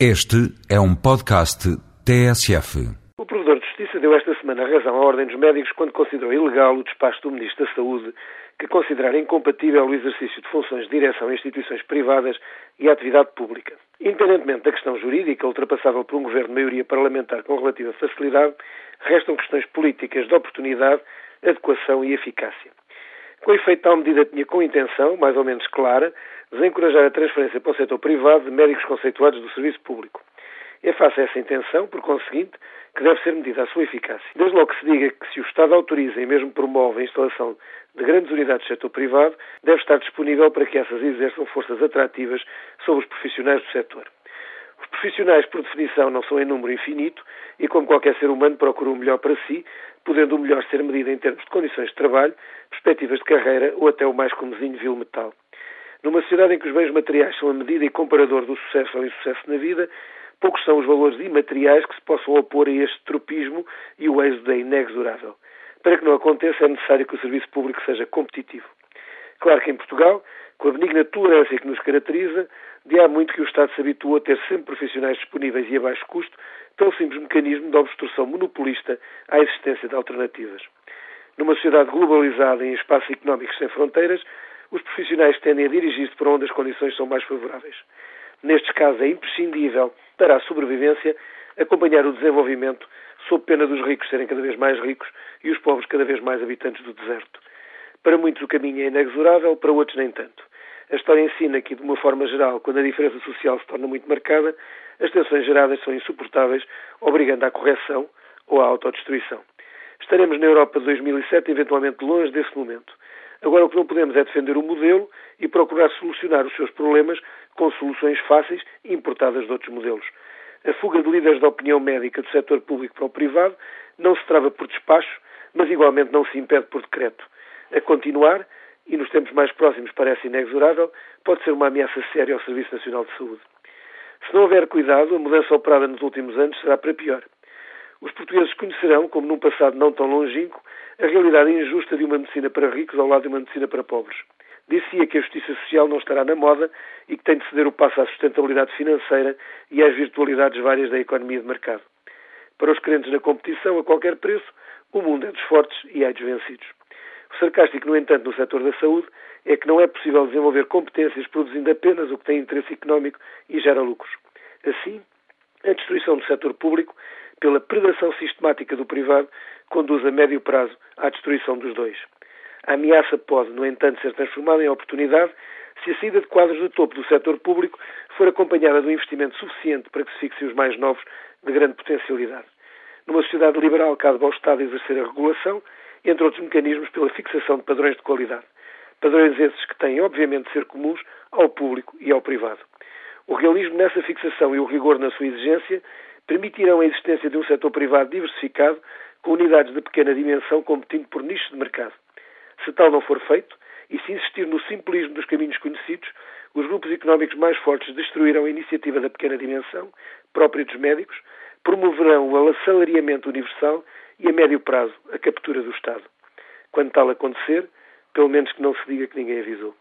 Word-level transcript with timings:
Este 0.00 0.50
é 0.68 0.74
um 0.80 0.90
podcast 0.96 1.70
TSF. 2.02 2.82
O 3.16 3.24
Provedor 3.24 3.60
de 3.60 3.66
Justiça 3.66 4.00
deu 4.00 4.12
esta 4.16 4.34
semana 4.40 4.66
razão 4.66 4.96
à 4.96 5.06
Ordem 5.06 5.24
dos 5.24 5.38
Médicos 5.38 5.70
quando 5.70 5.92
considerou 5.92 6.32
ilegal 6.32 6.74
o 6.76 6.82
despacho 6.82 7.22
do 7.22 7.30
Ministro 7.30 7.64
da 7.64 7.74
Saúde 7.74 8.12
que 8.58 8.66
considerar 8.66 9.14
incompatível 9.14 9.86
o 9.86 9.94
exercício 9.94 10.42
de 10.42 10.48
funções 10.48 10.86
de 10.86 10.90
direção 10.90 11.30
em 11.30 11.36
instituições 11.36 11.80
privadas 11.84 12.36
e 12.80 12.88
a 12.88 12.92
atividade 12.92 13.28
pública. 13.36 13.76
Independentemente 14.00 14.64
da 14.64 14.72
questão 14.72 14.98
jurídica, 14.98 15.46
ultrapassável 15.46 16.04
por 16.04 16.16
um 16.16 16.24
governo 16.24 16.48
de 16.48 16.54
maioria 16.54 16.84
parlamentar 16.84 17.44
com 17.44 17.56
relativa 17.56 17.92
facilidade, 17.92 18.52
restam 18.98 19.36
questões 19.36 19.64
políticas 19.66 20.26
de 20.26 20.34
oportunidade, 20.34 21.02
adequação 21.40 22.04
e 22.04 22.14
eficácia. 22.14 22.72
Com 23.44 23.52
efeito, 23.52 23.82
tal 23.82 23.98
medida 23.98 24.24
tinha 24.24 24.46
com 24.46 24.62
intenção, 24.62 25.18
mais 25.18 25.36
ou 25.36 25.44
menos 25.44 25.66
clara, 25.66 26.14
desencorajar 26.50 27.04
a 27.04 27.10
transferência 27.10 27.60
para 27.60 27.72
o 27.72 27.76
setor 27.76 27.98
privado 27.98 28.44
de 28.44 28.50
médicos 28.50 28.82
conceituados 28.86 29.38
do 29.38 29.50
serviço 29.50 29.78
público. 29.80 30.22
É 30.82 30.92
face 30.94 31.20
a 31.20 31.24
essa 31.24 31.38
intenção, 31.38 31.86
por 31.86 32.00
conseguinte, 32.00 32.52
que 32.96 33.02
deve 33.02 33.20
ser 33.20 33.34
medida 33.34 33.64
a 33.64 33.66
sua 33.66 33.82
eficácia. 33.82 34.26
Desde 34.34 34.56
logo 34.56 34.72
que 34.72 34.80
se 34.80 34.86
diga 34.90 35.10
que 35.10 35.32
se 35.34 35.40
o 35.40 35.44
Estado 35.44 35.74
autoriza 35.74 36.18
e 36.22 36.24
mesmo 36.24 36.52
promove 36.52 37.02
a 37.02 37.04
instalação 37.04 37.54
de 37.94 38.02
grandes 38.02 38.30
unidades 38.30 38.66
do 38.66 38.68
setor 38.68 38.88
privado, 38.88 39.34
deve 39.62 39.78
estar 39.78 39.98
disponível 39.98 40.50
para 40.50 40.64
que 40.64 40.78
essas 40.78 41.02
exerçam 41.02 41.44
forças 41.46 41.82
atrativas 41.82 42.42
sobre 42.86 43.04
os 43.04 43.10
profissionais 43.10 43.62
do 43.62 43.70
setor. 43.72 44.04
Profissionais, 45.04 45.44
por 45.44 45.60
definição, 45.60 46.08
não 46.08 46.22
são 46.22 46.40
em 46.40 46.46
número 46.46 46.72
infinito 46.72 47.22
e, 47.58 47.68
como 47.68 47.86
qualquer 47.86 48.16
ser 48.16 48.30
humano, 48.30 48.56
procuram 48.56 48.94
o 48.94 48.96
melhor 48.96 49.18
para 49.18 49.36
si, 49.46 49.62
podendo 50.02 50.34
o 50.34 50.38
melhor 50.38 50.64
ser 50.70 50.82
medido 50.82 51.10
em 51.10 51.18
termos 51.18 51.44
de 51.44 51.50
condições 51.50 51.90
de 51.90 51.94
trabalho, 51.94 52.32
perspectivas 52.70 53.18
de 53.18 53.24
carreira 53.26 53.74
ou 53.76 53.88
até 53.88 54.06
o 54.06 54.14
mais 54.14 54.32
comezinho 54.32 54.78
vil 54.78 54.96
metal. 54.96 55.34
Numa 56.02 56.22
sociedade 56.22 56.54
em 56.54 56.58
que 56.58 56.68
os 56.68 56.74
bens 56.74 56.90
materiais 56.90 57.38
são 57.38 57.50
a 57.50 57.52
medida 57.52 57.84
e 57.84 57.90
comparador 57.90 58.46
do 58.46 58.56
sucesso 58.56 58.96
ou 58.96 59.04
insucesso 59.04 59.40
na 59.46 59.58
vida, 59.58 59.90
poucos 60.40 60.64
são 60.64 60.78
os 60.78 60.86
valores 60.86 61.20
imateriais 61.20 61.84
que 61.84 61.96
se 61.96 62.00
possam 62.00 62.36
opor 62.36 62.66
a 62.66 62.72
este 62.72 63.04
tropismo 63.04 63.66
e 63.98 64.08
o 64.08 64.22
êxodo 64.22 64.52
é 64.52 64.56
inexorável. 64.56 65.36
Para 65.82 65.98
que 65.98 66.04
não 66.06 66.14
aconteça, 66.14 66.64
é 66.64 66.68
necessário 66.68 67.06
que 67.06 67.16
o 67.16 67.20
serviço 67.20 67.50
público 67.50 67.82
seja 67.84 68.06
competitivo. 68.06 68.66
Claro 69.38 69.60
que 69.60 69.70
em 69.70 69.76
Portugal, 69.76 70.24
com 70.56 70.68
a 70.68 70.72
benigna 70.72 71.04
tolerância 71.04 71.58
que 71.58 71.66
nos 71.66 71.78
caracteriza, 71.80 72.48
de 72.86 73.00
há 73.00 73.08
muito 73.08 73.32
que 73.32 73.40
o 73.40 73.44
Estado 73.44 73.72
se 73.74 73.80
habituou 73.80 74.16
a 74.16 74.20
ter 74.20 74.38
sempre 74.48 74.64
profissionais 74.64 75.16
disponíveis 75.18 75.66
e 75.70 75.76
a 75.76 75.80
baixo 75.80 76.04
custo, 76.06 76.36
pelo 76.76 76.92
simples 76.94 77.20
mecanismo 77.20 77.70
de 77.70 77.76
obstrução 77.76 78.26
monopolista 78.26 78.98
à 79.28 79.38
existência 79.38 79.88
de 79.88 79.94
alternativas. 79.94 80.62
Numa 81.38 81.54
sociedade 81.54 81.90
globalizada 81.90 82.64
em 82.64 82.74
espaços 82.74 83.10
económicos 83.10 83.56
sem 83.58 83.68
fronteiras, 83.68 84.22
os 84.70 84.82
profissionais 84.82 85.38
tendem 85.40 85.66
a 85.66 85.68
dirigir-se 85.68 86.14
para 86.16 86.30
onde 86.30 86.44
as 86.44 86.50
condições 86.50 86.94
são 86.96 87.06
mais 87.06 87.24
favoráveis. 87.24 87.76
Nestes 88.42 88.70
casos 88.72 89.00
é 89.00 89.08
imprescindível, 89.08 89.94
para 90.18 90.36
a 90.36 90.40
sobrevivência, 90.40 91.16
acompanhar 91.58 92.04
o 92.04 92.12
desenvolvimento 92.12 92.86
sob 93.28 93.44
pena 93.46 93.66
dos 93.66 93.80
ricos 93.86 94.08
serem 94.10 94.26
cada 94.26 94.42
vez 94.42 94.56
mais 94.56 94.78
ricos 94.80 95.08
e 95.42 95.50
os 95.50 95.58
pobres 95.58 95.86
cada 95.86 96.04
vez 96.04 96.20
mais 96.20 96.42
habitantes 96.42 96.84
do 96.84 96.92
deserto. 96.92 97.40
Para 98.02 98.18
muitos 98.18 98.42
o 98.42 98.48
caminho 98.48 98.82
é 98.82 98.88
inexorável, 98.88 99.56
para 99.56 99.72
outros 99.72 99.96
nem 99.96 100.10
tanto. 100.10 100.43
A 100.90 100.96
história 100.96 101.22
ensina 101.22 101.60
que, 101.60 101.74
de 101.74 101.82
uma 101.82 101.96
forma 101.96 102.26
geral, 102.26 102.60
quando 102.60 102.78
a 102.78 102.82
diferença 102.82 103.18
social 103.20 103.58
se 103.58 103.66
torna 103.66 103.86
muito 103.86 104.08
marcada, 104.08 104.54
as 105.00 105.10
tensões 105.10 105.44
geradas 105.44 105.82
são 105.82 105.94
insuportáveis, 105.94 106.62
obrigando 107.00 107.44
à 107.44 107.50
correção 107.50 108.08
ou 108.46 108.60
à 108.60 108.66
autodestruição. 108.66 109.40
Estaremos 110.00 110.38
na 110.38 110.46
Europa 110.46 110.78
de 110.78 110.86
2007 110.86 111.50
eventualmente 111.50 112.04
longe 112.04 112.30
desse 112.30 112.56
momento. 112.56 112.92
Agora 113.42 113.64
o 113.64 113.68
que 113.68 113.76
não 113.76 113.86
podemos 113.86 114.16
é 114.16 114.24
defender 114.24 114.56
o 114.56 114.62
modelo 114.62 115.08
e 115.38 115.48
procurar 115.48 115.90
solucionar 115.92 116.46
os 116.46 116.54
seus 116.56 116.70
problemas 116.70 117.18
com 117.56 117.70
soluções 117.72 118.18
fáceis 118.20 118.62
importadas 118.84 119.46
de 119.46 119.52
outros 119.52 119.72
modelos. 119.72 120.04
A 120.66 120.72
fuga 120.74 121.02
de 121.02 121.10
líderes 121.10 121.40
da 121.40 121.48
opinião 121.48 121.78
médica 121.78 122.22
do 122.22 122.28
setor 122.30 122.60
público 122.62 122.94
para 122.94 123.04
o 123.04 123.10
privado 123.10 123.54
não 123.98 124.16
se 124.16 124.24
trava 124.26 124.50
por 124.50 124.66
despacho, 124.66 125.20
mas 125.52 125.70
igualmente 125.70 126.12
não 126.12 126.24
se 126.26 126.38
impede 126.38 126.66
por 126.66 126.80
decreto. 126.82 127.24
A 127.72 127.80
continuar, 127.80 128.46
e 128.86 128.96
nos 128.96 129.08
tempos 129.10 129.32
mais 129.32 129.50
próximos 129.52 129.90
parece 129.92 130.26
inexorável, 130.26 130.92
pode 131.24 131.42
ser 131.44 131.52
uma 131.52 131.68
ameaça 131.68 132.02
séria 132.12 132.34
ao 132.34 132.40
Serviço 132.42 132.74
Nacional 132.74 133.04
de 133.04 133.16
Saúde. 133.16 133.40
Se 134.26 134.34
não 134.34 134.42
houver 134.42 134.66
cuidado, 134.66 135.14
a 135.14 135.18
mudança 135.18 135.54
operada 135.54 135.86
nos 135.86 136.00
últimos 136.02 136.38
anos 136.38 136.58
será 136.60 136.76
para 136.76 136.94
pior. 136.94 137.22
Os 138.00 138.12
portugueses 138.12 138.52
conhecerão, 138.54 139.08
como 139.08 139.26
num 139.26 139.38
passado 139.38 139.76
não 139.76 139.92
tão 139.92 140.06
longínquo, 140.06 140.60
a 140.98 141.06
realidade 141.06 141.50
injusta 141.50 141.96
de 141.96 142.04
uma 142.04 142.18
medicina 142.18 142.50
para 142.50 142.68
ricos 142.70 142.98
ao 142.98 143.06
lado 143.06 143.22
de 143.22 143.28
uma 143.28 143.40
medicina 143.40 143.66
para 143.66 143.82
pobres. 143.82 144.16
Dizia 144.68 145.06
que 145.06 145.18
a 145.18 145.20
justiça 145.20 145.54
social 145.54 145.88
não 145.88 145.98
estará 145.98 146.24
na 146.24 146.34
moda 146.34 146.70
e 147.08 147.16
que 147.16 147.24
tem 147.24 147.38
de 147.38 147.48
ceder 147.48 147.66
o 147.66 147.72
passo 147.72 148.00
à 148.00 148.06
sustentabilidade 148.06 148.72
financeira 148.76 149.36
e 149.70 149.82
às 149.82 149.94
virtualidades 149.94 150.62
várias 150.62 150.90
da 150.90 150.98
economia 150.98 151.40
de 151.40 151.46
mercado. 151.46 151.82
Para 152.58 152.72
os 152.72 152.78
crentes 152.78 153.12
na 153.12 153.20
competição, 153.20 153.78
a 153.78 153.84
qualquer 153.84 154.16
preço, 154.16 154.46
o 154.92 155.02
mundo 155.02 155.26
é 155.26 155.32
dos 155.32 155.42
fortes 155.42 155.76
e 155.92 156.04
há 156.04 156.12
dos 156.12 156.22
vencidos. 156.22 156.66
O 157.34 157.38
sarcástico, 157.38 157.88
no 157.88 157.96
entanto, 157.96 158.24
no 158.24 158.34
setor 158.34 158.62
da 158.62 158.72
saúde 158.78 159.06
é 159.44 159.56
que 159.56 159.66
não 159.66 159.80
é 159.80 159.86
possível 159.86 160.26
desenvolver 160.26 160.66
competências 160.66 161.26
produzindo 161.28 161.70
apenas 161.70 162.10
o 162.10 162.18
que 162.18 162.24
tem 162.24 162.38
interesse 162.38 162.72
económico 162.72 163.18
e 163.48 163.60
gera 163.60 163.80
lucros. 163.80 164.12
Assim, 164.64 165.02
a 165.64 165.72
destruição 165.72 166.16
do 166.16 166.24
setor 166.24 166.54
público 166.54 166.94
pela 167.40 167.60
predação 167.60 168.12
sistemática 168.14 168.76
do 168.76 168.86
privado, 168.86 169.28
conduz 169.68 170.04
a 170.06 170.10
médio 170.10 170.40
prazo 170.40 170.74
à 170.96 171.10
destruição 171.10 171.58
dos 171.58 171.74
dois. 171.74 171.96
A 172.66 172.72
ameaça 172.74 173.18
pode, 173.18 173.50
no 173.50 173.66
entanto, 173.66 174.00
ser 174.00 174.14
transformada 174.14 174.64
em 174.64 174.68
oportunidade 174.68 175.30
se 175.82 175.90
a 175.90 175.98
saída 175.98 176.20
de 176.20 176.26
quadros 176.28 176.58
do 176.58 176.70
topo 176.70 176.94
do 176.94 177.04
setor 177.04 177.38
público 177.40 177.78
for 178.16 178.28
acompanhada 178.28 178.80
de 178.80 178.86
um 178.86 178.92
investimento 178.92 179.36
suficiente 179.36 179.90
para 179.90 180.04
que 180.04 180.12
se 180.12 180.20
fixem 180.20 180.48
os 180.48 180.54
mais 180.54 180.78
novos 180.78 181.02
de 181.44 181.52
grande 181.52 181.74
potencialidade. 181.74 182.46
Numa 183.06 183.22
sociedade 183.22 183.60
liberal, 183.60 183.94
cabe 183.96 184.24
ao 184.24 184.30
Estado 184.30 184.62
exercer 184.62 184.98
a 184.98 185.06
regulação, 185.06 185.62
entre 186.04 186.24
outros 186.24 186.42
mecanismos, 186.42 186.88
pela 186.90 187.08
fixação 187.10 187.56
de 187.56 187.62
padrões 187.62 187.96
de 187.96 188.02
qualidade. 188.02 188.44
Padrões 189.00 189.38
esses 189.38 189.64
que 189.66 189.76
têm, 189.76 190.00
obviamente, 190.00 190.46
de 190.46 190.52
ser 190.52 190.64
comuns 190.64 191.00
ao 191.32 191.48
público 191.48 191.96
e 192.00 192.12
ao 192.12 192.20
privado. 192.20 192.60
O 193.26 193.34
realismo 193.34 193.76
nessa 193.76 194.02
fixação 194.02 194.54
e 194.54 194.58
o 194.58 194.64
rigor 194.64 194.98
na 194.98 195.10
sua 195.12 195.26
exigência 195.26 195.82
permitirão 196.26 196.80
a 196.80 196.86
existência 196.86 197.28
de 197.30 197.36
um 197.36 197.44
setor 197.44 197.70
privado 197.70 198.10
diversificado 198.10 198.78
com 199.22 199.32
unidades 199.32 199.74
de 199.74 199.80
pequena 199.80 200.14
dimensão 200.14 200.62
competindo 200.62 201.08
por 201.08 201.22
nichos 201.22 201.50
de 201.50 201.56
mercado. 201.56 201.92
Se 202.64 202.72
tal 202.72 202.90
não 202.90 203.00
for 203.00 203.20
feito, 203.20 203.56
e 203.90 203.98
se 204.00 204.12
insistir 204.12 204.46
no 204.46 204.60
simplismo 204.62 205.14
dos 205.14 205.24
caminhos 205.26 205.58
conhecidos, 205.58 206.08
os 206.54 206.66
grupos 206.66 206.90
económicos 206.90 207.36
mais 207.36 207.56
fortes 207.58 207.94
destruirão 207.94 208.44
a 208.44 208.50
iniciativa 208.50 209.00
da 209.00 209.10
pequena 209.10 209.36
dimensão, 209.36 209.92
própria 210.32 210.64
dos 210.64 210.76
médicos, 210.76 211.16
promoverão 211.62 212.30
o 212.30 212.48
assalariamento 212.48 213.28
universal 213.28 213.84
e, 214.18 214.28
a 214.28 214.32
médio 214.32 214.60
prazo, 214.60 214.94
a 215.12 215.18
captura 215.18 215.62
do 215.62 215.70
Estado. 215.70 216.02
Quando 216.72 216.90
tal 216.92 217.10
acontecer, 217.10 217.68
pelo 218.12 218.28
menos 218.28 218.50
que 218.52 218.62
não 218.62 218.74
se 218.74 218.86
diga 218.86 219.06
que 219.06 219.16
ninguém 219.16 219.40
avisou. 219.40 219.74